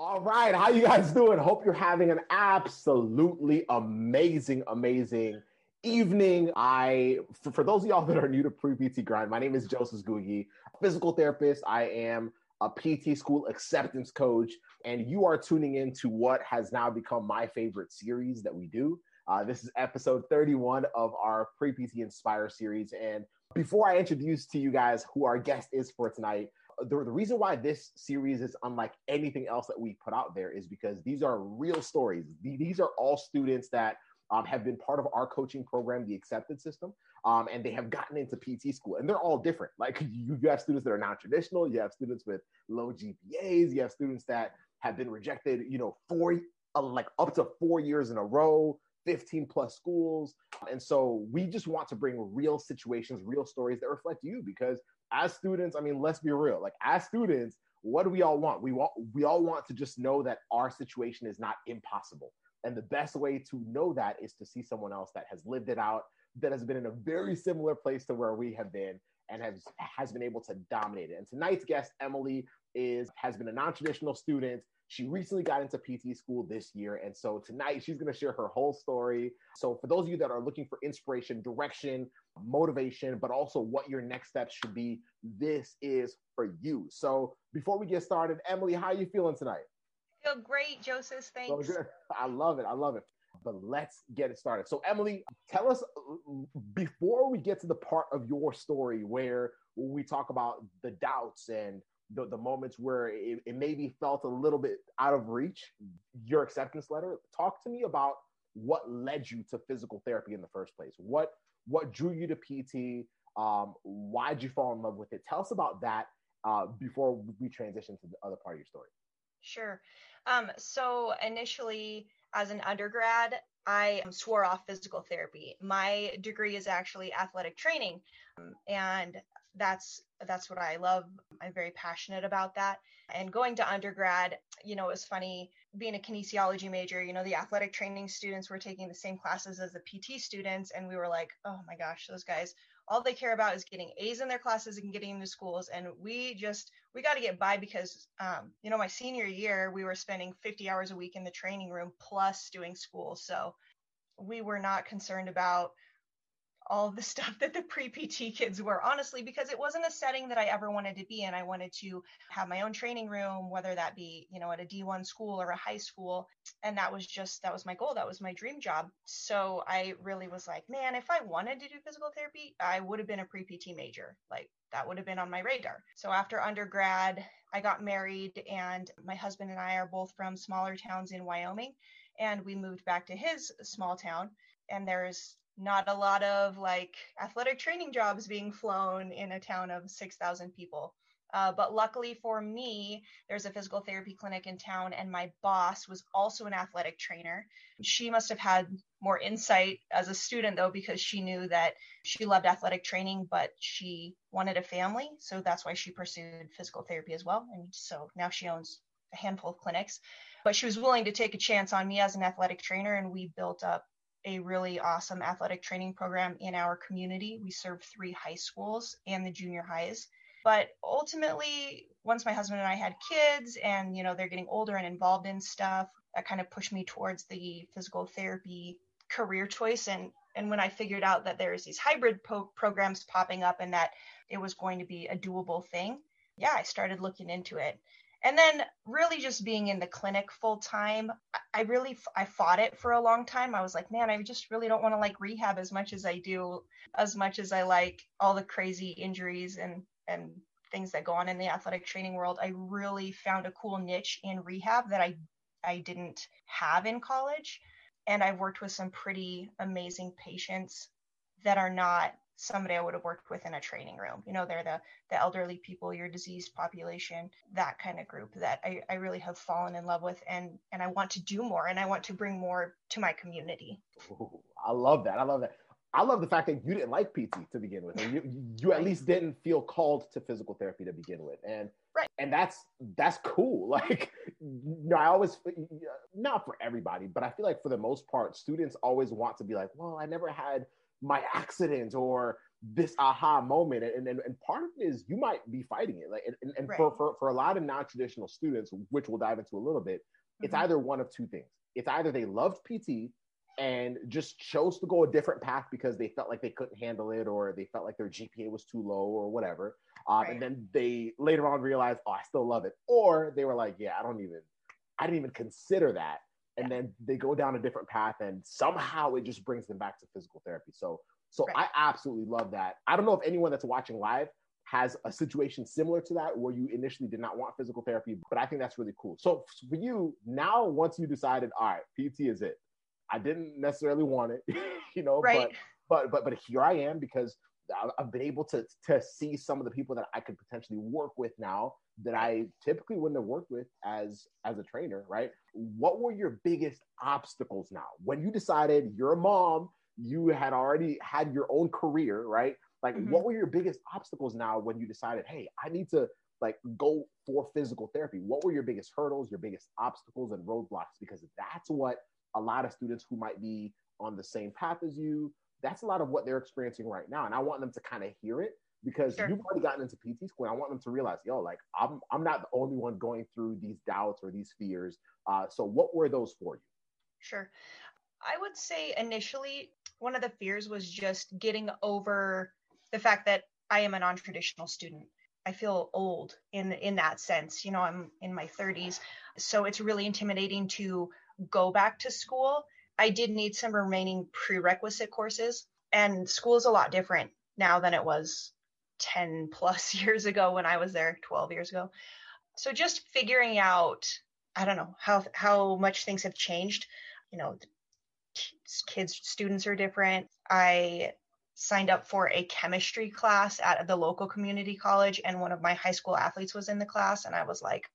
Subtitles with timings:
[0.03, 1.37] All right, how you guys doing?
[1.37, 5.39] Hope you're having an absolutely amazing, amazing
[5.83, 6.49] evening.
[6.55, 9.53] I, for, for those of y'all that are new to Pre PT Grind, my name
[9.53, 10.47] is Joseph Gugi,
[10.81, 11.63] physical therapist.
[11.67, 14.53] I am a PT school acceptance coach,
[14.85, 18.65] and you are tuning in to what has now become my favorite series that we
[18.65, 18.99] do.
[19.27, 22.91] Uh, this is episode 31 of our Pre PT Inspire series.
[22.99, 23.23] And
[23.53, 26.47] before I introduce to you guys who our guest is for tonight,
[26.83, 30.51] the, the reason why this series is unlike anything else that we put out there
[30.51, 32.25] is because these are real stories.
[32.41, 33.97] These are all students that
[34.31, 36.93] um, have been part of our coaching program, the Accepted System,
[37.25, 39.73] um, and they have gotten into PT school, and they're all different.
[39.77, 43.81] Like you, you have students that are non-traditional, you have students with low GPAs, you
[43.81, 46.39] have students that have been rejected, you know, four
[46.75, 48.79] uh, like up to four years in a row.
[49.07, 50.35] 15 plus schools.
[50.69, 54.79] And so we just want to bring real situations, real stories that reflect you because
[55.11, 56.61] as students, I mean, let's be real.
[56.61, 58.61] Like as students, what do we all want?
[58.61, 62.31] We want we all want to just know that our situation is not impossible.
[62.63, 65.69] And the best way to know that is to see someone else that has lived
[65.69, 66.03] it out,
[66.39, 69.63] that has been in a very similar place to where we have been and has
[69.77, 71.17] has been able to dominate it.
[71.17, 72.45] And tonight's guest, Emily,
[72.75, 74.61] is has been a non-traditional student.
[74.89, 76.97] She recently got into PT school this year.
[76.97, 79.31] And so tonight she's going to share her whole story.
[79.55, 82.07] So, for those of you that are looking for inspiration, direction,
[82.43, 86.87] motivation, but also what your next steps should be, this is for you.
[86.89, 89.63] So, before we get started, Emily, how are you feeling tonight?
[90.23, 91.31] I Feel great, Joseph.
[91.33, 91.67] Thanks.
[91.67, 91.85] So
[92.17, 92.65] I love it.
[92.67, 93.03] I love it.
[93.43, 94.67] But let's get it started.
[94.67, 95.83] So, Emily, tell us
[96.73, 101.49] before we get to the part of your story where we talk about the doubts
[101.49, 101.81] and
[102.13, 105.71] the, the moments where it, it maybe felt a little bit out of reach,
[106.25, 107.17] your acceptance letter.
[107.35, 108.15] Talk to me about
[108.53, 110.93] what led you to physical therapy in the first place.
[110.97, 111.31] What
[111.67, 113.07] what drew you to PT?
[113.37, 115.21] Um, why did you fall in love with it?
[115.27, 116.07] Tell us about that
[116.43, 118.89] uh, before we transition to the other part of your story.
[119.41, 119.81] Sure.
[120.27, 123.35] Um, so initially, as an undergrad,
[123.65, 125.55] I swore off physical therapy.
[125.61, 128.01] My degree is actually athletic training,
[128.37, 129.17] um, and
[129.55, 131.05] that's that's what I love.
[131.41, 132.79] I'm very passionate about that.
[133.13, 137.23] And going to undergrad, you know, it was funny being a kinesiology major, you know,
[137.23, 140.95] the athletic training students were taking the same classes as the PT students and we
[140.95, 142.55] were like, "Oh my gosh, those guys
[142.91, 145.69] all they care about is getting A's in their classes and getting into schools.
[145.69, 149.71] And we just, we got to get by because, um, you know, my senior year,
[149.71, 153.15] we were spending 50 hours a week in the training room plus doing school.
[153.15, 153.55] So
[154.19, 155.71] we were not concerned about
[156.67, 160.29] all the stuff that the pre PT kids were, honestly, because it wasn't a setting
[160.29, 161.33] that I ever wanted to be in.
[161.33, 164.65] I wanted to have my own training room, whether that be, you know, at a
[164.65, 166.27] D1 school or a high school.
[166.63, 167.93] And that was just, that was my goal.
[167.95, 168.89] That was my dream job.
[169.05, 172.99] So I really was like, man, if I wanted to do physical therapy, I would
[172.99, 174.15] have been a pre PT major.
[174.29, 175.83] Like that would have been on my radar.
[175.95, 180.77] So after undergrad, I got married, and my husband and I are both from smaller
[180.77, 181.73] towns in Wyoming.
[182.19, 184.29] And we moved back to his small town.
[184.69, 189.71] And there's not a lot of like athletic training jobs being flown in a town
[189.71, 190.93] of 6,000 people.
[191.33, 195.87] Uh, but luckily for me, there's a physical therapy clinic in town, and my boss
[195.87, 197.47] was also an athletic trainer.
[197.81, 198.67] She must have had
[199.01, 203.51] more insight as a student, though, because she knew that she loved athletic training, but
[203.59, 205.09] she wanted a family.
[205.19, 207.47] So that's why she pursued physical therapy as well.
[207.53, 208.81] And so now she owns
[209.13, 209.99] a handful of clinics.
[210.43, 213.11] But she was willing to take a chance on me as an athletic trainer, and
[213.11, 213.85] we built up
[214.25, 217.39] a really awesome athletic training program in our community.
[217.43, 220.07] We serve three high schools and the junior highs.
[220.43, 224.75] But ultimately, once my husband and I had kids and, you know, they're getting older
[224.75, 228.79] and involved in stuff, that kind of pushed me towards the physical therapy
[229.09, 229.87] career choice.
[229.87, 233.73] And, and when I figured out that there's these hybrid po- programs popping up and
[233.73, 233.91] that
[234.29, 235.99] it was going to be a doable thing,
[236.37, 237.79] yeah, I started looking into it
[238.23, 241.11] and then really just being in the clinic full time
[241.53, 243.55] i really i fought it for a long time.
[243.55, 246.05] I was like man i just really don't want to like rehab as much as
[246.05, 246.63] i do
[246.95, 250.31] as much as i like all the crazy injuries and and
[250.71, 252.39] things that go on in the athletic training world.
[252.41, 255.15] I really found a cool niche in rehab that i
[255.63, 257.61] i didn't have in college.
[258.07, 260.89] And i've worked with some pretty amazing patients
[261.43, 264.23] that are not somebody I would have worked with in a training room.
[264.25, 268.59] You know, they're the the elderly people, your diseased population, that kind of group that
[268.63, 271.67] I, I really have fallen in love with and and I want to do more
[271.67, 273.79] and I want to bring more to my community.
[274.09, 275.19] Ooh, I love that.
[275.19, 275.55] I love that.
[275.93, 278.21] I love the fact that you didn't like PT to begin with, and you
[278.61, 282.07] you at least didn't feel called to physical therapy to begin with, and right.
[282.17, 282.65] and that's
[282.95, 283.69] that's cool.
[283.81, 285.37] Like, you know, I always
[286.15, 289.43] not for everybody, but I feel like for the most part, students always want to
[289.43, 290.65] be like, well, I never had
[291.01, 295.39] my accident or this aha moment and, and, and part of it is you might
[295.51, 296.77] be fighting it like and, and right.
[296.77, 299.99] for, for, for a lot of non-traditional students which we'll dive into a little bit
[299.99, 300.45] mm-hmm.
[300.45, 303.11] it's either one of two things it's either they loved pt
[303.57, 307.11] and just chose to go a different path because they felt like they couldn't handle
[307.11, 309.75] it or they felt like their gpa was too low or whatever
[310.07, 310.31] um, right.
[310.31, 313.75] and then they later on realized oh i still love it or they were like
[313.79, 314.39] yeah i don't even
[314.99, 316.19] i didn't even consider that
[316.57, 316.77] and yeah.
[316.77, 320.05] then they go down a different path and somehow it just brings them back to
[320.13, 320.99] physical therapy so
[321.29, 321.67] so right.
[321.75, 324.27] i absolutely love that i don't know if anyone that's watching live
[324.63, 328.39] has a situation similar to that where you initially did not want physical therapy but
[328.39, 332.21] i think that's really cool so for you now once you decided all right pt
[332.21, 332.55] is it
[333.11, 334.41] i didn't necessarily want it
[334.95, 335.49] you know right.
[335.89, 337.37] but but but but here i am because
[337.97, 341.11] I've been able to to see some of the people that I could potentially work
[341.17, 341.73] with now
[342.03, 345.31] that I typically wouldn't have worked with as as a trainer, right?
[345.53, 350.97] What were your biggest obstacles now when you decided you're a mom, you had already
[351.01, 352.55] had your own career, right?
[352.83, 353.11] Like mm-hmm.
[353.11, 356.07] what were your biggest obstacles now when you decided, "Hey, I need to
[356.41, 360.97] like go for physical therapy?" What were your biggest hurdles, your biggest obstacles and roadblocks
[360.99, 361.97] because that's what
[362.35, 365.31] a lot of students who might be on the same path as you
[365.61, 367.25] that's a lot of what they're experiencing right now.
[367.25, 369.29] And I want them to kind of hear it because sure.
[369.29, 370.47] you've already gotten into PT school.
[370.47, 373.59] I want them to realize, yo, like I'm I'm not the only one going through
[373.61, 374.97] these doubts or these fears.
[375.27, 376.61] Uh, so what were those for you?
[377.19, 377.49] Sure.
[378.21, 382.53] I would say initially one of the fears was just getting over
[382.91, 385.05] the fact that I am a non-traditional student.
[385.45, 387.65] I feel old in in that sense.
[387.65, 388.99] You know, I'm in my 30s,
[389.37, 391.09] so it's really intimidating to
[391.49, 392.65] go back to school
[393.01, 397.95] I did need some remaining prerequisite courses, and school is a lot different now than
[397.95, 398.53] it was
[399.01, 401.91] 10 plus years ago when I was there 12 years ago.
[402.55, 404.07] So just figuring out,
[404.55, 406.85] I don't know how how much things have changed.
[407.31, 407.57] You know,
[408.87, 410.27] kids, students are different.
[410.49, 411.13] I
[411.55, 415.73] signed up for a chemistry class at the local community college, and one of my
[415.73, 417.89] high school athletes was in the class, and I was like,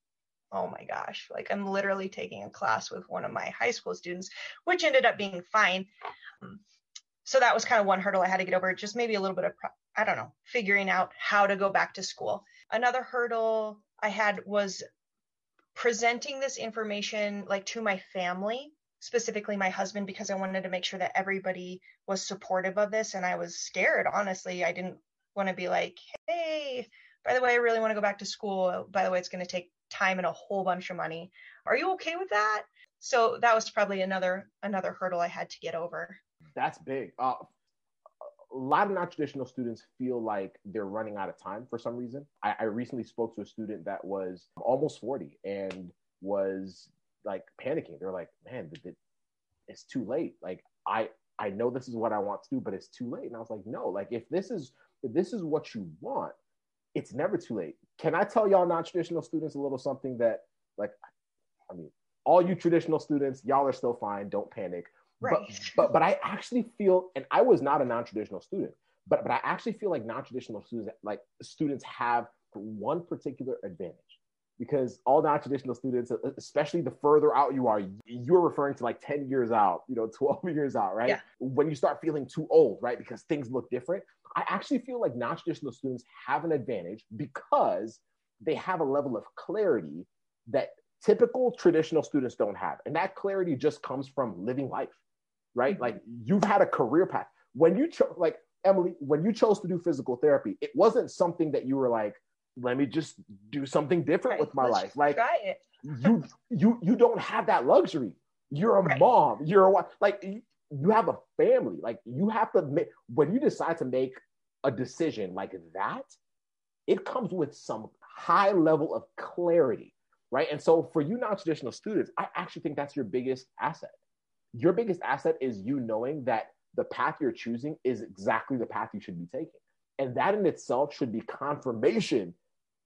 [0.52, 3.94] oh my gosh, like I'm literally taking a class with one of my high school
[3.94, 4.30] students,
[4.64, 5.86] which ended up being fine.
[6.42, 6.60] Um,
[7.26, 8.72] So that was kind of one hurdle I had to get over.
[8.72, 9.52] Just maybe a little bit of,
[9.96, 12.44] I don't know, figuring out how to go back to school.
[12.70, 14.82] Another hurdle I had was
[15.74, 20.84] presenting this information like to my family specifically my husband because I wanted to make
[20.84, 24.96] sure that everybody was supportive of this and I was scared honestly I didn't
[25.34, 26.88] want to be like hey
[27.24, 29.28] by the way I really want to go back to school by the way it's
[29.28, 31.30] going to take time and a whole bunch of money
[31.66, 32.62] are you okay with that
[32.98, 36.16] so that was probably another another hurdle I had to get over
[36.54, 37.34] that's big uh,
[38.52, 42.26] a lot of non-traditional students feel like they're running out of time for some reason
[42.42, 45.90] I, I recently spoke to a student that was almost 40 and
[46.20, 46.88] was
[47.26, 47.98] like panicking.
[47.98, 48.70] They're like, man,
[49.68, 50.34] it's too late.
[50.42, 53.26] Like I I know this is what I want to do, but it's too late.
[53.26, 56.32] And I was like, no, like if this is if this is what you want,
[56.94, 57.74] it's never too late.
[57.98, 60.40] Can I tell y'all non-traditional students a little something that
[60.78, 60.92] like
[61.70, 61.90] I mean,
[62.24, 64.28] all you traditional students, y'all are still fine.
[64.28, 64.86] Don't panic.
[65.20, 65.36] Right.
[65.48, 68.72] But, but but I actually feel, and I was not a non-traditional student,
[69.06, 73.94] but but I actually feel like non-traditional students like students have one particular advantage
[74.58, 79.28] because all non-traditional students especially the further out you are you're referring to like 10
[79.28, 81.20] years out you know 12 years out right yeah.
[81.38, 84.02] when you start feeling too old right because things look different
[84.34, 88.00] i actually feel like non-traditional students have an advantage because
[88.40, 90.06] they have a level of clarity
[90.48, 90.70] that
[91.04, 94.88] typical traditional students don't have and that clarity just comes from living life
[95.56, 95.82] right mm-hmm.
[95.82, 99.66] like you've had a career path when you chose like emily when you chose to
[99.66, 102.14] do physical therapy it wasn't something that you were like
[102.60, 103.16] let me just
[103.50, 104.40] do something different right.
[104.40, 104.96] with my Let's life.
[104.96, 105.18] Like
[105.82, 108.12] you you you don't have that luxury.
[108.50, 108.98] You're a right.
[108.98, 109.40] mom.
[109.44, 111.76] You're a like you have a family.
[111.80, 114.14] Like you have to make when you decide to make
[114.64, 116.04] a decision like that,
[116.86, 119.92] it comes with some high level of clarity,
[120.30, 120.48] right?
[120.50, 123.90] And so for you non-traditional students, I actually think that's your biggest asset.
[124.56, 128.90] Your biggest asset is you knowing that the path you're choosing is exactly the path
[128.92, 129.60] you should be taking.
[129.98, 132.34] And that in itself should be confirmation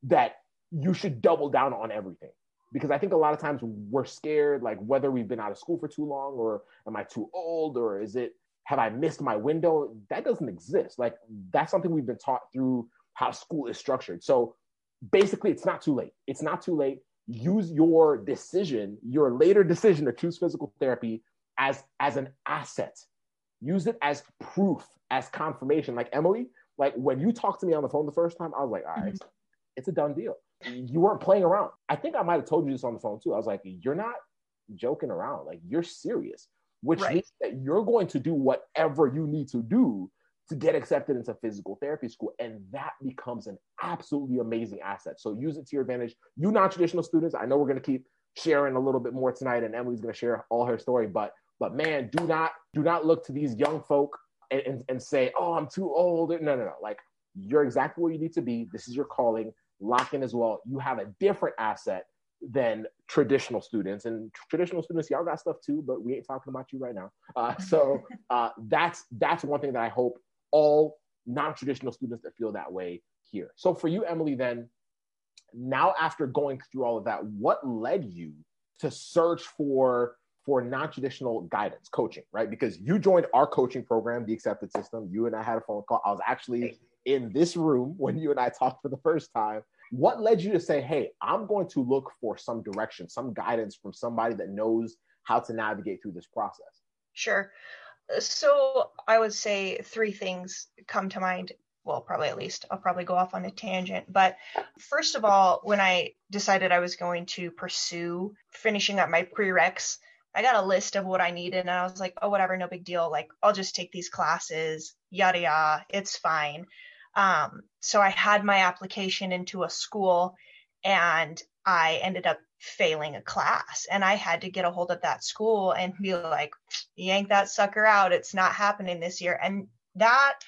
[0.05, 0.37] that
[0.71, 2.31] you should double down on everything
[2.73, 5.59] because I think a lot of times we're scared, like whether we've been out of
[5.59, 8.35] school for too long, or am I too old, or is it
[8.65, 9.95] have I missed my window?
[10.09, 10.99] That doesn't exist.
[10.99, 11.17] Like
[11.53, 14.23] that's something we've been taught through how school is structured.
[14.23, 14.55] So
[15.11, 16.13] basically, it's not too late.
[16.27, 17.01] It's not too late.
[17.27, 21.23] Use your decision, your later decision to choose physical therapy
[21.59, 22.97] as as an asset.
[23.61, 25.95] Use it as proof, as confirmation.
[25.95, 28.63] Like Emily, like when you talked to me on the phone the first time, I
[28.63, 29.29] was like, all right, mm-hmm
[29.77, 30.35] it's a done deal.
[30.67, 31.71] You weren't playing around.
[31.89, 33.33] I think I might have told you this on the phone too.
[33.33, 34.15] I was like, you're not
[34.75, 35.47] joking around.
[35.47, 36.49] Like you're serious,
[36.83, 37.15] which right.
[37.15, 40.11] means that you're going to do whatever you need to do
[40.51, 42.35] to get accepted into physical therapy school.
[42.39, 45.19] And that becomes an absolutely amazing asset.
[45.19, 46.15] So use it to your advantage.
[46.37, 48.05] You non-traditional students, I know we're going to keep
[48.37, 51.33] sharing a little bit more tonight and Emily's going to share all her story, but
[51.61, 54.19] but man, do not do not look to these young folk
[54.51, 56.31] and, and, and say, oh, I'm too old.
[56.31, 56.73] No, no, no.
[56.83, 56.99] Like
[57.37, 58.69] you're exactly where you need to be.
[58.73, 60.61] This is your calling lock in as well.
[60.69, 62.07] You have a different asset
[62.43, 64.07] than traditional students.
[64.07, 67.11] And traditional students, y'all got stuff too, but we ain't talking about you right now.
[67.37, 70.19] Uh, so uh, that's that's one thing that I hope
[70.53, 73.53] all non-traditional students that feel that way here.
[73.57, 74.69] So for you, Emily, then
[75.53, 78.33] now after going through all of that, what led you
[78.81, 82.51] to search for for non-traditional guidance coaching, right?
[82.51, 85.09] Because you joined our coaching program, the Accepted System.
[85.11, 86.01] You and I had a phone call.
[86.05, 89.63] I was actually in this room when you and I talked for the first time.
[89.91, 93.77] What led you to say, hey, I'm going to look for some direction, some guidance
[93.77, 96.83] from somebody that knows how to navigate through this process?
[97.13, 97.53] Sure.
[98.19, 101.53] So I would say three things come to mind.
[101.85, 102.67] Well, probably at least.
[102.71, 104.13] I'll probably go off on a tangent.
[104.13, 104.37] But
[104.79, 109.99] first of all, when I decided I was going to pursue finishing up my prereqs,
[110.35, 112.69] I got a list of what I needed and I was like, oh, whatever, no
[112.69, 113.11] big deal.
[113.11, 116.67] Like, I'll just take these classes, yada, yada, it's fine.
[117.17, 120.37] Um, so I had my application into a school
[120.85, 125.03] and I ended up failing a class and I had to get a hold of
[125.03, 126.53] that school and be like,
[126.95, 128.13] yank that sucker out.
[128.13, 129.39] It's not happening this year.
[129.43, 130.39] And that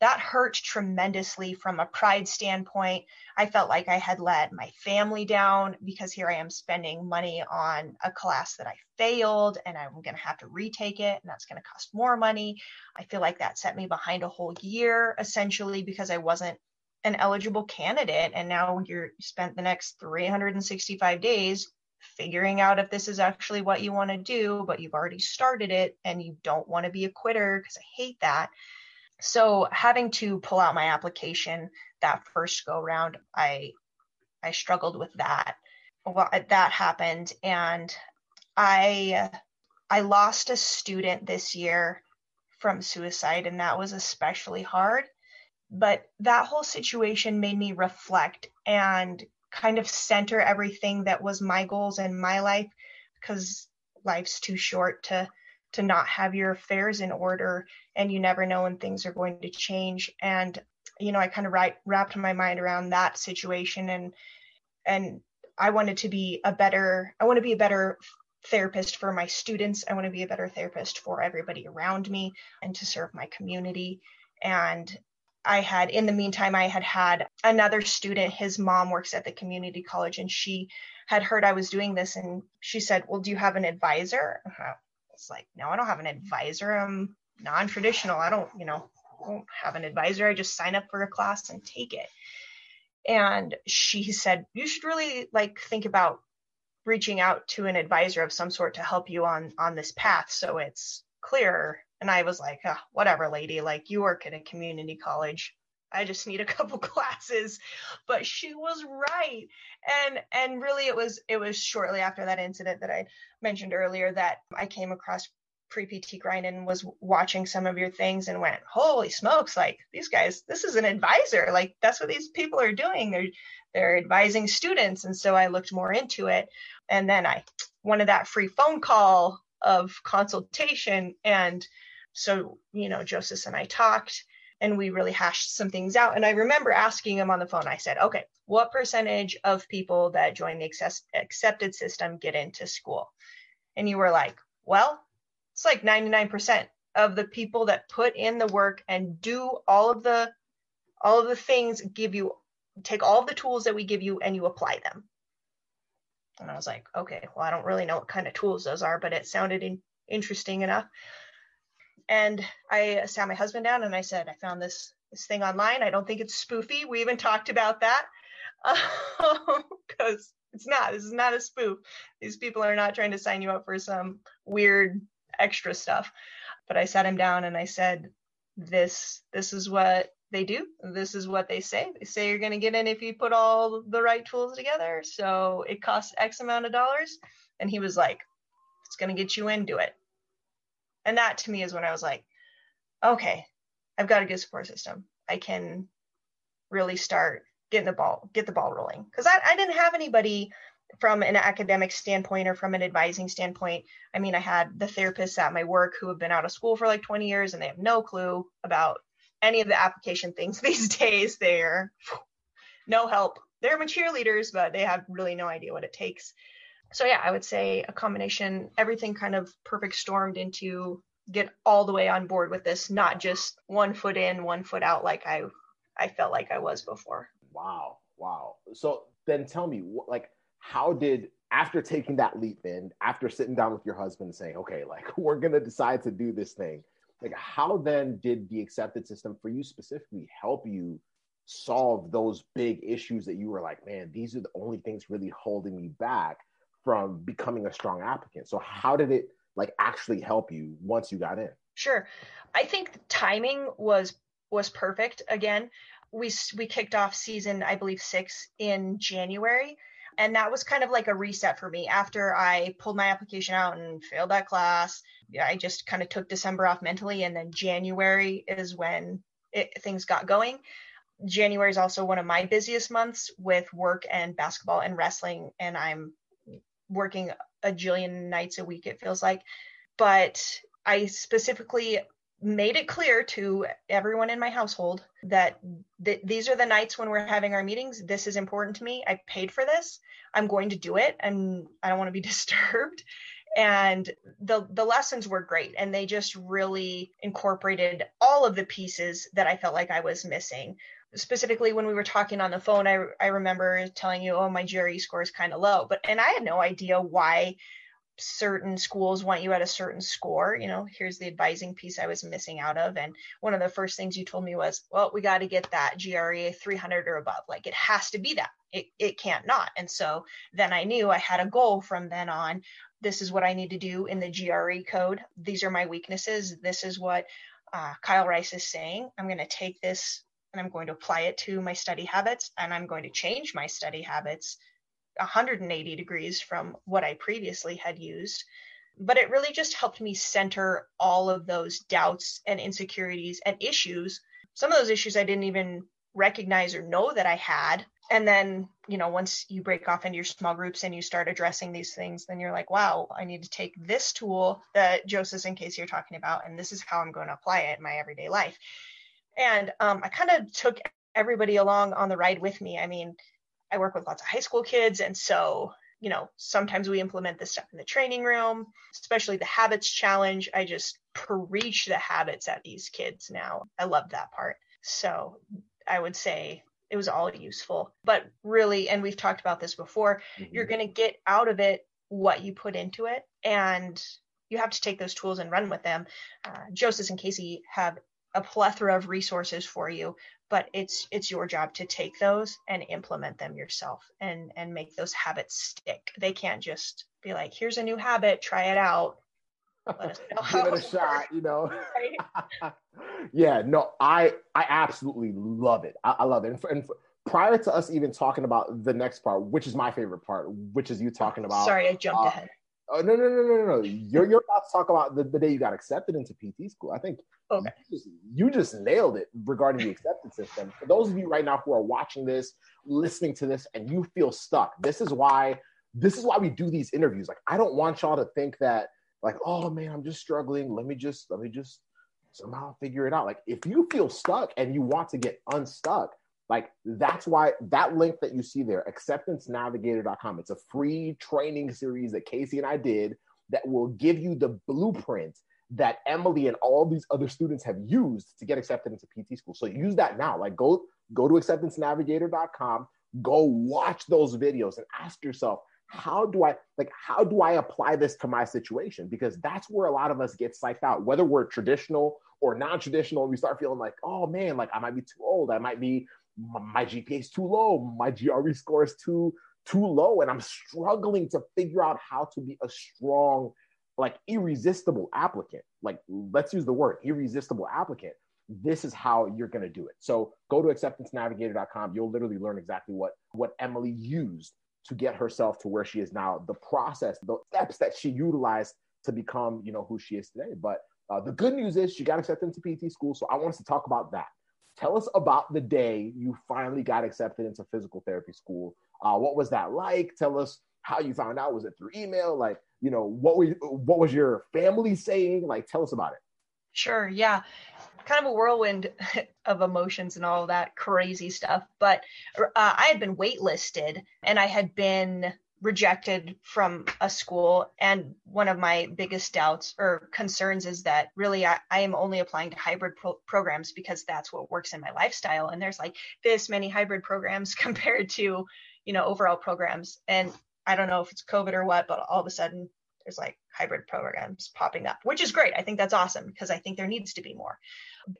[0.00, 3.04] that hurt tremendously from a pride standpoint.
[3.36, 7.44] I felt like I had let my family down because here I am spending money
[7.50, 11.28] on a class that I failed and I'm going to have to retake it and
[11.28, 12.56] that's going to cost more money.
[12.96, 16.58] I feel like that set me behind a whole year essentially because I wasn't
[17.04, 21.70] an eligible candidate and now you're spent the next 365 days
[22.16, 25.70] figuring out if this is actually what you want to do but you've already started
[25.70, 28.50] it and you don't want to be a quitter because I hate that
[29.20, 33.72] so having to pull out my application that first go round, I
[34.42, 35.56] I struggled with that.
[36.06, 37.94] well, that happened, and
[38.56, 39.30] I
[39.90, 42.02] I lost a student this year
[42.58, 45.04] from suicide, and that was especially hard.
[45.70, 51.64] But that whole situation made me reflect and kind of center everything that was my
[51.64, 52.70] goals in my life
[53.20, 53.68] because
[54.04, 55.28] life's too short to
[55.72, 59.40] to not have your affairs in order and you never know when things are going
[59.40, 60.60] to change and
[60.98, 64.12] you know i kind of right, wrapped my mind around that situation and
[64.86, 65.20] and
[65.58, 67.98] i wanted to be a better i want to be a better
[68.46, 72.32] therapist for my students i want to be a better therapist for everybody around me
[72.62, 74.00] and to serve my community
[74.42, 74.98] and
[75.44, 78.32] I had, in the meantime, I had had another student.
[78.32, 80.68] His mom works at the community college and she
[81.06, 84.42] had heard I was doing this and she said, Well, do you have an advisor?
[84.46, 84.74] Uh-huh.
[85.20, 86.72] It's like, no, I don't have an advisor.
[86.72, 88.18] I'm non-traditional.
[88.18, 88.88] I don't, you know,
[89.22, 90.26] don't have an advisor.
[90.26, 92.08] I just sign up for a class and take it.
[93.06, 96.20] And she said, you should really like think about
[96.86, 100.30] reaching out to an advisor of some sort to help you on on this path
[100.30, 101.84] so it's clear.
[102.00, 105.54] And I was like, oh, whatever, lady, like you work at a community college.
[105.92, 107.58] I just need a couple classes.
[108.06, 109.48] But she was right.
[110.06, 113.06] And and really it was it was shortly after that incident that I
[113.42, 115.28] mentioned earlier that I came across
[115.70, 119.78] pre PT grind and was watching some of your things and went, holy smokes, like
[119.92, 121.48] these guys, this is an advisor.
[121.52, 123.10] Like that's what these people are doing.
[123.10, 123.28] They're
[123.72, 125.04] they're advising students.
[125.04, 126.48] And so I looked more into it.
[126.88, 127.44] And then I
[127.84, 131.14] wanted that free phone call of consultation.
[131.24, 131.66] And
[132.12, 134.24] so, you know, Joseph and I talked
[134.60, 136.16] and we really hashed some things out.
[136.16, 140.10] And I remember asking him on the phone, I said, okay, what percentage of people
[140.10, 143.10] that join the access- accepted system get into school?
[143.76, 145.00] And you were like, well,
[145.52, 150.02] it's like 99% of the people that put in the work and do all of
[150.02, 150.32] the
[151.00, 152.32] all of the things give you
[152.82, 155.04] take all of the tools that we give you and you apply them
[156.40, 158.82] and i was like okay well i don't really know what kind of tools those
[158.82, 160.86] are but it sounded in, interesting enough
[162.10, 165.82] and I sat my husband down and I said, I found this this thing online.
[165.82, 166.86] I don't think it's spoofy.
[166.86, 168.06] We even talked about that
[169.88, 170.92] because um, it's not.
[170.92, 171.78] This is not a spoof.
[172.20, 175.00] These people are not trying to sign you up for some weird
[175.38, 176.10] extra stuff.
[176.66, 178.10] But I sat him down and I said,
[178.56, 180.66] "This this is what they do.
[180.82, 181.90] This is what they say.
[181.98, 185.02] They say you're going to get in if you put all the right tools together.
[185.04, 187.18] So it costs X amount of dollars."
[187.60, 188.20] And he was like,
[188.86, 189.94] "It's going to get you into it."
[191.04, 192.24] And that to me is when I was like,
[193.04, 193.44] okay,
[193.96, 195.04] I've got a good support system.
[195.28, 195.88] I can
[196.70, 199.04] really start getting the ball, get the ball rolling.
[199.04, 200.52] Because I, I didn't have anybody
[200.98, 203.84] from an academic standpoint or from an advising standpoint.
[204.12, 206.76] I mean, I had the therapists at my work who have been out of school
[206.76, 208.98] for like 20 years and they have no clue about
[209.40, 211.38] any of the application things these days.
[211.38, 211.92] They're
[212.86, 213.38] no help.
[213.62, 216.32] They're cheerleaders, but they have really no idea what it takes
[216.92, 221.84] so yeah, I would say a combination, everything kind of perfect stormed into get all
[221.84, 225.26] the way on board with this, not just one foot in, one foot out like
[225.26, 225.44] I
[225.98, 227.28] I felt like I was before.
[227.52, 227.98] Wow.
[228.16, 228.56] Wow.
[228.74, 233.72] So then tell me like how did after taking that leap in, after sitting down
[233.72, 236.82] with your husband and saying, okay, like we're gonna decide to do this thing,
[237.22, 240.98] like how then did the accepted system for you specifically help you
[241.46, 245.32] solve those big issues that you were like, man, these are the only things really
[245.36, 246.38] holding me back
[246.84, 248.48] from becoming a strong applicant.
[248.48, 251.50] So how did it like actually help you once you got in?
[251.74, 252.06] Sure.
[252.54, 254.14] I think timing was
[254.50, 255.22] was perfect.
[255.28, 255.70] Again,
[256.12, 259.76] we we kicked off season I believe 6 in January
[260.18, 263.54] and that was kind of like a reset for me after I pulled my application
[263.54, 265.02] out and failed that class.
[265.40, 270.04] I just kind of took December off mentally and then January is when it, things
[270.04, 270.58] got going.
[271.24, 275.76] January is also one of my busiest months with work and basketball and wrestling and
[275.76, 276.12] I'm
[276.90, 277.30] working
[277.62, 279.42] a jillion nights a week, it feels like.
[279.96, 280.42] But
[280.84, 282.00] I specifically
[282.42, 285.60] made it clear to everyone in my household that
[286.02, 288.04] th- these are the nights when we're having our meetings.
[288.04, 289.04] This is important to me.
[289.06, 290.00] I paid for this.
[290.32, 293.04] I'm going to do it and I don't want to be disturbed.
[293.56, 294.08] And
[294.40, 299.48] the the lessons were great and they just really incorporated all of the pieces that
[299.48, 300.76] I felt like I was missing
[301.14, 304.64] specifically when we were talking on the phone, I, I remember telling you, oh, my
[304.64, 305.86] GRE score is kind of low.
[305.88, 307.56] But, and I had no idea why
[308.18, 310.56] certain schools want you at a certain score.
[310.56, 312.96] You know, here's the advising piece I was missing out of.
[312.96, 315.70] And one of the first things you told me was, well, we got to get
[315.70, 317.44] that GRE 300 or above.
[317.48, 318.50] Like it has to be that.
[318.72, 319.70] It, it can't not.
[319.76, 322.62] And so then I knew I had a goal from then on.
[323.00, 325.24] This is what I need to do in the GRE code.
[325.36, 326.56] These are my weaknesses.
[326.62, 327.26] This is what
[327.72, 329.08] uh, Kyle Rice is saying.
[329.18, 332.50] I'm going to take this and I'm going to apply it to my study habits
[332.58, 334.56] and I'm going to change my study habits
[335.16, 338.44] 180 degrees from what I previously had used.
[338.98, 344.20] But it really just helped me center all of those doubts and insecurities and issues.
[344.54, 345.84] Some of those issues I didn't even
[346.14, 347.86] recognize or know that I had.
[348.10, 351.28] And then, you know, once you break off into your small groups and you start
[351.28, 355.44] addressing these things, then you're like, wow, I need to take this tool that Joseph
[355.44, 357.84] and Casey are talking about, and this is how I'm going to apply it in
[357.84, 358.58] my everyday life.
[359.40, 360.78] And um, I kind of took
[361.16, 362.78] everybody along on the ride with me.
[362.78, 363.16] I mean,
[363.72, 367.38] I work with lots of high school kids, and so you know, sometimes we implement
[367.38, 370.48] this stuff in the training room, especially the habits challenge.
[370.54, 373.68] I just preach the habits at these kids now.
[373.78, 374.56] I love that part.
[374.82, 375.36] So
[375.86, 377.92] I would say it was all useful.
[378.02, 380.54] But really, and we've talked about this before, mm-hmm.
[380.54, 383.22] you're going to get out of it what you put into it.
[383.44, 384.02] And
[384.48, 386.06] you have to take those tools and run with them.
[386.44, 387.98] Uh, Joseph and Casey have
[388.34, 390.16] a plethora of resources for you,
[390.48, 394.94] but it's it's your job to take those and implement them yourself and and make
[394.96, 396.12] those habits stick.
[396.18, 399.18] They can't just be like, here's a new habit, try it out.
[399.86, 401.72] Let us know Give it a shot, you know.
[403.32, 405.96] yeah, no, I I absolutely love it.
[406.04, 406.48] I, I love it.
[406.48, 409.74] And, for, and for, prior to us even talking about the next part, which is
[409.74, 411.64] my favorite part, which is you talking about.
[411.64, 412.48] Sorry, I jumped uh, ahead.
[412.92, 413.82] Oh no no no no no!
[413.82, 416.90] You're you're about to talk about the, the day you got accepted into PT school.
[416.90, 417.58] I think oh.
[417.58, 417.70] okay.
[417.88, 420.72] you, just, you just nailed it regarding the acceptance system.
[420.78, 424.04] For those of you right now who are watching this, listening to this, and you
[424.14, 425.60] feel stuck, this is why
[425.94, 427.28] this is why we do these interviews.
[427.28, 428.88] Like I don't want y'all to think that
[429.22, 430.74] like oh man I'm just struggling.
[430.74, 431.80] Let me just let me just
[432.32, 433.26] somehow figure it out.
[433.26, 436.10] Like if you feel stuck and you want to get unstuck,
[436.50, 442.10] like that's why that link that you see there, acceptancenavigator.com, it's a free training series
[442.10, 443.16] that Casey and I did
[443.50, 445.38] that will give you the blueprint
[445.70, 449.54] that Emily and all these other students have used to get accepted into PT school.
[449.54, 450.36] So use that now.
[450.36, 450.82] Like go
[451.14, 452.88] go to acceptancenavigator.com,
[453.22, 457.94] go watch those videos and ask yourself, how do I like how do I apply
[457.94, 459.06] this to my situation?
[459.06, 463.28] Because that's where a lot of us get psyched out, whether we're traditional or non-traditional,
[463.28, 466.08] we start feeling like, oh man, like I might be too old, I might be
[466.72, 469.34] my GPA is too low, my GRE score is too
[469.66, 473.52] too low, and I'm struggling to figure out how to be a strong,
[473.98, 475.62] like irresistible applicant.
[475.82, 478.14] Like let's use the word irresistible applicant.
[478.48, 479.94] This is how you're going to do it.
[480.00, 481.92] So go to acceptancenavigator.com.
[481.94, 484.54] You'll literally learn exactly what what Emily used
[484.86, 486.42] to get herself to where she is now.
[486.46, 488.74] The process, the steps that she utilized
[489.04, 490.54] to become, you know, who she is today.
[490.60, 490.78] But
[491.10, 493.14] uh, the good news is she got accepted into PT school.
[493.14, 494.26] So I want us to talk about that.
[494.78, 498.74] Tell us about the day you finally got accepted into physical therapy school.
[499.02, 500.14] Uh, what was that like?
[500.16, 501.54] Tell us how you found out.
[501.54, 502.36] Was it through email?
[502.36, 505.46] Like, you know, what was what was your family saying?
[505.46, 506.18] Like, tell us about it.
[506.72, 507.08] Sure.
[507.08, 507.42] Yeah.
[508.04, 508.90] Kind of a whirlwind
[509.44, 511.64] of emotions and all that crazy stuff.
[511.78, 512.04] But
[512.38, 517.70] uh, I had been waitlisted and I had been rejected from a school.
[517.78, 522.20] And one of my biggest doubts or concerns is that really I, I am only
[522.20, 525.48] applying to hybrid pro- programs because that's what works in my lifestyle.
[525.48, 528.46] And there's like this many hybrid programs compared to,
[528.84, 529.98] you know, overall programs.
[530.08, 530.32] And
[530.66, 532.68] I don't know if it's COVID or what, but all of a sudden
[533.04, 535.54] there's like hybrid programs popping up, which is great.
[535.56, 537.58] I think that's awesome because I think there needs to be more.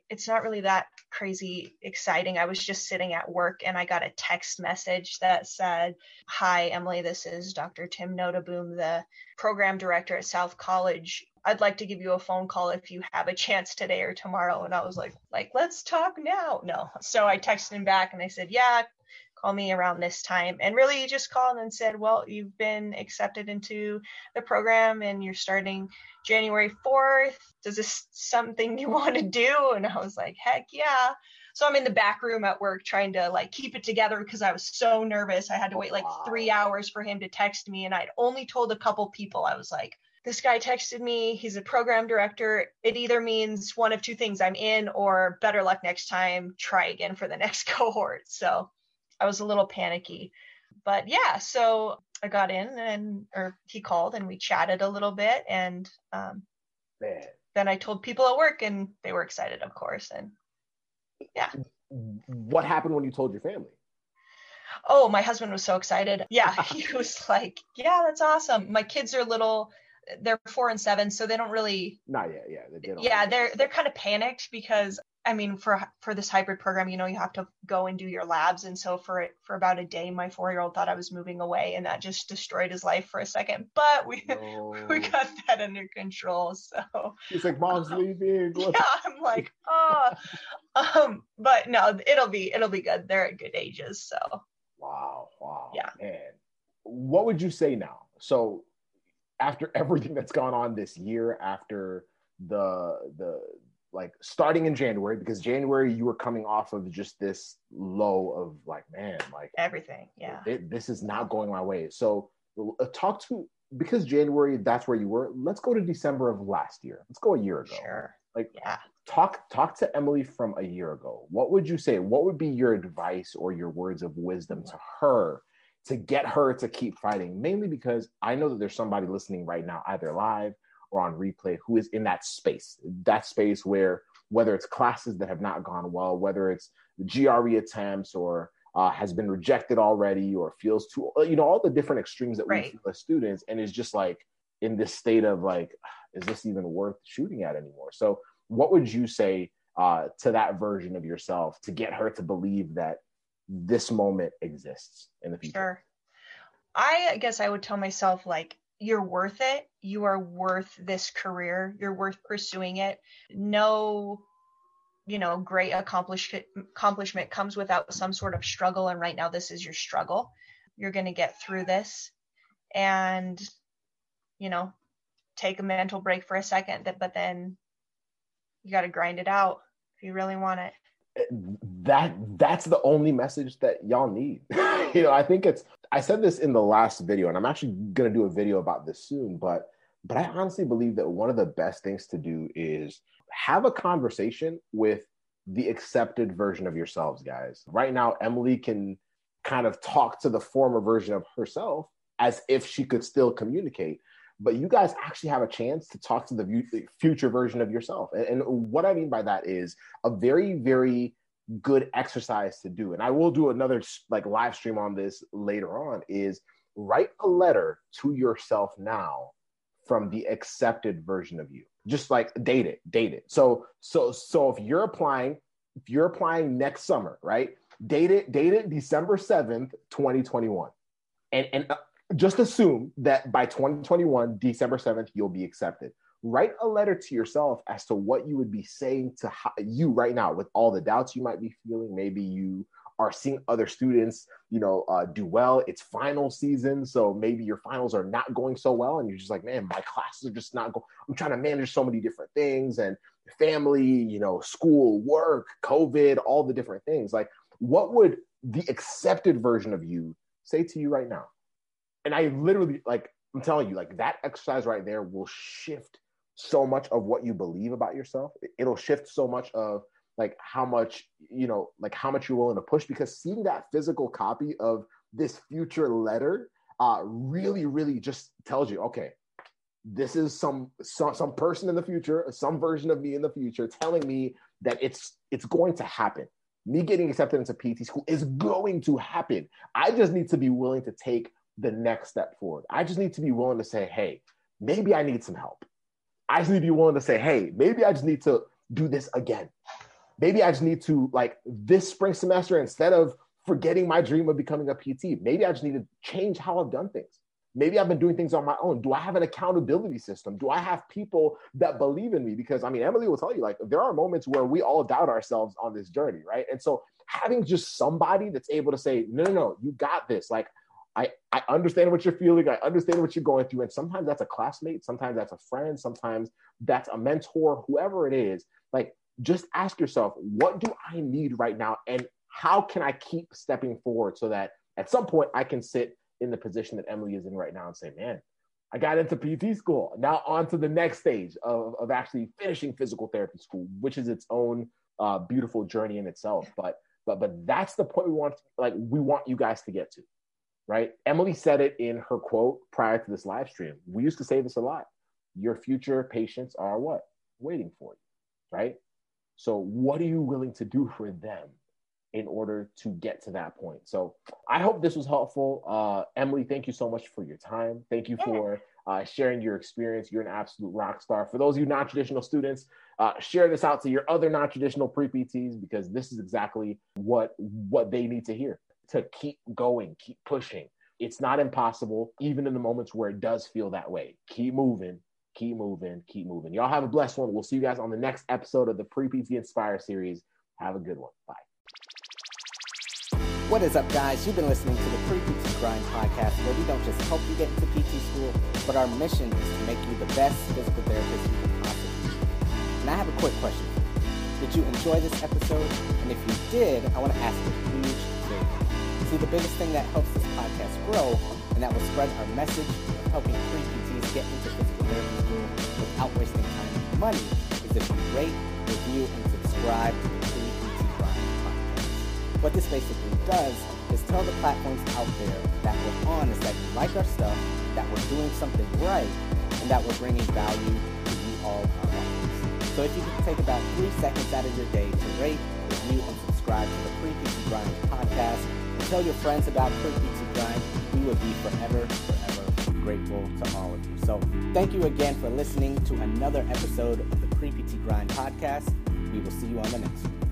[0.09, 2.37] It's not really that crazy exciting.
[2.37, 5.95] I was just sitting at work and I got a text message that said,
[6.27, 7.87] Hi, Emily, this is Dr.
[7.87, 9.03] Tim Noteboom, the
[9.37, 11.25] program director at South College.
[11.43, 14.13] I'd like to give you a phone call if you have a chance today or
[14.13, 14.63] tomorrow.
[14.63, 16.61] And I was like, like, let's talk now.
[16.63, 16.89] No.
[17.01, 18.83] So I texted him back and I said, yeah,
[19.41, 20.57] call me around this time.
[20.59, 24.01] And really, he just called and said, Well, you've been accepted into
[24.35, 25.89] the program and you're starting
[26.25, 27.37] January 4th.
[27.65, 29.73] Is this something you want to do?
[29.75, 31.13] And I was like, Heck yeah.
[31.53, 34.41] So I'm in the back room at work trying to like keep it together because
[34.41, 35.51] I was so nervous.
[35.51, 37.85] I had to wait like three hours for him to text me.
[37.85, 39.43] And I'd only told a couple people.
[39.45, 41.35] I was like, this guy texted me.
[41.35, 42.67] He's a program director.
[42.83, 46.55] It either means one of two things I'm in or better luck next time.
[46.57, 48.23] Try again for the next cohort.
[48.27, 48.69] So
[49.21, 50.31] I was a little panicky.
[50.83, 55.11] But yeah, so I got in and or he called and we chatted a little
[55.11, 56.43] bit and um,
[57.55, 60.11] then I told people at work and they were excited, of course.
[60.15, 60.31] And
[61.35, 61.49] yeah.
[62.27, 63.67] What happened when you told your family?
[64.87, 66.25] Oh, my husband was so excited.
[66.29, 69.71] Yeah, he was like, "Yeah, that's awesome." My kids are little;
[70.21, 71.99] they're four and seven, so they don't really.
[72.07, 72.45] Not yet.
[72.49, 72.61] Yeah.
[72.71, 76.89] They yeah, they're they're kind of panicked because I mean, for for this hybrid program,
[76.89, 79.77] you know, you have to go and do your labs, and so for for about
[79.77, 82.71] a day, my four year old thought I was moving away, and that just destroyed
[82.71, 83.67] his life for a second.
[83.75, 84.75] But we no.
[84.89, 86.55] we got that under control.
[86.55, 88.71] So he's like, "Mom's leaving." yeah,
[89.05, 90.13] I'm like, oh,
[90.75, 93.07] um, but no, it'll be it'll be good.
[93.07, 94.17] They're at good ages, so.
[94.79, 95.29] Wow!
[95.39, 95.71] Wow!
[95.75, 95.89] Yeah.
[96.01, 96.17] Man,
[96.83, 98.07] what would you say now?
[98.19, 98.63] So
[99.39, 102.05] after everything that's gone on this year, after
[102.47, 103.39] the the
[103.93, 108.55] like starting in January, because January you were coming off of just this low of
[108.65, 111.89] like, man, like everything, yeah, it, this is not going my way.
[111.89, 115.31] So uh, talk to because January that's where you were.
[115.35, 117.05] Let's go to December of last year.
[117.09, 117.75] Let's go a year ago.
[117.81, 118.15] Sure.
[118.35, 118.77] Like, yeah.
[119.07, 121.25] Talk talk to Emily from a year ago.
[121.29, 121.99] What would you say?
[121.99, 125.41] What would be your advice or your words of wisdom to her
[125.87, 127.41] to get her to keep fighting?
[127.41, 130.53] Mainly because I know that there's somebody listening right now, either live
[130.91, 132.77] or on replay, who is in that space.
[133.03, 137.57] That space where whether it's classes that have not gone well, whether it's the GRE
[137.57, 141.99] attempts or uh, has been rejected already or feels too, you know, all the different
[141.99, 142.65] extremes that right.
[142.65, 144.17] we feel as students, and is just like
[144.61, 145.71] in this state of like,
[146.13, 147.89] is this even worth shooting at anymore?
[147.91, 152.21] So what would you say uh, to that version of yourself to get her to
[152.21, 152.97] believe that
[153.47, 155.57] this moment exists in the future?
[155.57, 155.83] Sure.
[156.73, 159.69] I guess I would tell myself like you're worth it.
[159.81, 161.75] You are worth this career.
[161.79, 162.99] You're worth pursuing it.
[163.29, 164.21] No,
[165.05, 168.87] you know, great accomplishment accomplishment comes without some sort of struggle.
[168.87, 170.31] And right now, this is your struggle.
[170.77, 172.11] You're going to get through this,
[172.73, 173.39] and
[174.39, 174.73] you know,
[175.35, 176.91] take a mental break for a second.
[176.99, 177.57] But then
[178.63, 179.61] you got to grind it out
[179.95, 180.73] if you really want it
[181.83, 184.41] that that's the only message that y'all need
[184.93, 187.73] you know i think it's i said this in the last video and i'm actually
[187.93, 189.67] going to do a video about this soon but
[190.03, 193.01] but i honestly believe that one of the best things to do is
[193.31, 195.05] have a conversation with
[195.47, 198.97] the accepted version of yourselves guys right now emily can
[199.43, 201.87] kind of talk to the former version of herself
[202.19, 203.99] as if she could still communicate
[204.41, 208.09] but you guys actually have a chance to talk to the future version of yourself.
[208.13, 211.13] And, and, what I mean by that is a very, very
[211.61, 212.93] good exercise to do.
[212.93, 216.41] And I will do another like live stream on this later on is
[216.75, 219.31] write a letter to yourself now
[219.87, 221.63] from the accepted version of you.
[221.87, 223.25] Just like date it, date it.
[223.27, 225.37] So, so, so if you're applying,
[225.75, 227.49] if you're applying next summer, right?
[227.85, 230.69] Date it, date it December 7th, 2021.
[231.31, 231.77] And, and uh,
[232.15, 235.91] just assume that by 2021, December 7th, you'll be accepted.
[236.23, 239.31] Write a letter to yourself as to what you would be saying to
[239.63, 241.95] you right now with all the doubts you might be feeling.
[241.95, 242.65] Maybe you
[242.99, 245.63] are seeing other students, you know, uh, do well.
[245.65, 249.31] It's final season, so maybe your finals are not going so well, and you're just
[249.31, 250.83] like, man, my classes are just not going.
[251.09, 252.95] I'm trying to manage so many different things, and
[253.39, 257.11] family, you know, school, work, COVID, all the different things.
[257.11, 261.25] Like, what would the accepted version of you say to you right now?
[262.05, 265.99] and I literally like I'm telling you, like that exercise right there will shift
[266.41, 268.31] so much of what you believe about yourself.
[268.57, 269.83] It'll shift so much of
[270.17, 273.65] like how much you know, like how much you're willing to push because seeing that
[273.71, 276.49] physical copy of this future letter
[276.79, 279.09] uh, really, really just tells you, okay,
[279.85, 283.29] this is some, some some person in the future, some version of me in the
[283.29, 286.27] future, telling me that it's it's going to happen.
[286.65, 289.47] Me getting accepted into PT school is going to happen.
[289.73, 292.65] I just need to be willing to take the next step forward.
[292.69, 294.21] I just need to be willing to say, hey,
[294.59, 295.65] maybe I need some help.
[296.31, 298.87] I just need to be willing to say, hey, maybe I just need to do
[298.87, 299.49] this again.
[300.17, 303.15] Maybe I just need to, like, this spring semester, instead of
[303.45, 306.71] forgetting my dream of becoming a PT, maybe I just need to change how I've
[306.71, 307.19] done things.
[307.53, 308.81] Maybe I've been doing things on my own.
[308.81, 310.37] Do I have an accountability system?
[310.37, 312.35] Do I have people that believe in me?
[312.35, 315.09] Because I mean, Emily will tell you, like, there are moments where we all doubt
[315.09, 316.45] ourselves on this journey, right?
[316.49, 320.31] And so having just somebody that's able to say, no, no, no, you got this.
[320.31, 320.47] Like,
[320.95, 322.49] I, I understand what you're feeling.
[322.49, 323.61] I understand what you're going through.
[323.61, 324.83] And sometimes that's a classmate.
[324.83, 325.79] Sometimes that's a friend.
[325.79, 328.45] Sometimes that's a mentor, whoever it is.
[328.73, 331.77] Like, just ask yourself, what do I need right now?
[331.87, 335.97] And how can I keep stepping forward so that at some point I can sit
[336.19, 338.21] in the position that Emily is in right now and say, man,
[338.73, 339.93] I got into PT school.
[339.97, 344.07] Now on to the next stage of, of actually finishing physical therapy school, which is
[344.07, 346.49] its own uh, beautiful journey in itself.
[346.55, 349.91] But but but that's the point we want like we want you guys to get
[349.93, 350.01] to
[350.71, 350.93] right?
[351.05, 353.75] Emily said it in her quote prior to this live stream.
[353.85, 354.85] We used to say this a lot.
[355.35, 357.01] Your future patients are what?
[357.41, 358.75] Waiting for you, right?
[359.35, 361.49] So, what are you willing to do for them
[362.13, 363.81] in order to get to that point?
[363.83, 364.15] So,
[364.47, 365.61] I hope this was helpful.
[365.67, 367.83] Uh, Emily, thank you so much for your time.
[367.89, 370.09] Thank you for uh, sharing your experience.
[370.09, 371.27] You're an absolute rock star.
[371.29, 374.49] For those of you non traditional students, uh, share this out to your other non
[374.49, 378.57] traditional pre PTs because this is exactly what what they need to hear
[378.91, 380.67] to keep going, keep pushing.
[380.99, 384.17] It's not impossible, even in the moments where it does feel that way.
[384.29, 384.99] Keep moving,
[385.35, 386.53] keep moving, keep moving.
[386.53, 387.33] Y'all have a blessed one.
[387.33, 390.21] We'll see you guys on the next episode of the Pre PT Inspire series.
[390.59, 391.11] Have a good one.
[391.27, 391.33] Bye.
[393.49, 394.25] What is up, guys?
[394.27, 397.35] You've been listening to the Pre PT Grind podcast, where we don't just help you
[397.35, 398.31] get into PT school,
[398.67, 402.15] but our mission is to make you the best physical therapist you can possibly be.
[402.81, 403.65] And I have a quick question.
[404.39, 405.69] Did you enjoy this episode?
[406.01, 408.10] And if you did, I want to ask a huge.
[409.11, 411.19] See, the biggest thing that helps this podcast grow
[411.51, 415.43] and that will spread our message of helping pre PTs get into physical therapy school
[415.83, 417.19] without wasting time and money
[417.67, 418.31] is if you rate,
[418.71, 422.39] review, and subscribe to the Pre PT podcast.
[422.39, 423.51] What this basically does
[423.91, 427.35] is tell the platforms out there that we're on is that you like our stuff,
[427.75, 429.11] that we're doing something right,
[429.59, 432.79] and that we're bringing value to you all lives.
[432.79, 435.99] So if you could take about three seconds out of your day to rate, review,
[435.99, 438.60] and subscribe to the Pre PT Grind podcast,
[438.91, 440.61] tell your friends about Pre PT Grind,
[440.93, 443.97] we would be forever, forever grateful to all of you.
[444.05, 444.19] So
[444.53, 448.69] thank you again for listening to another episode of the Pre PT Grind podcast.
[449.13, 450.30] We will see you on the next one.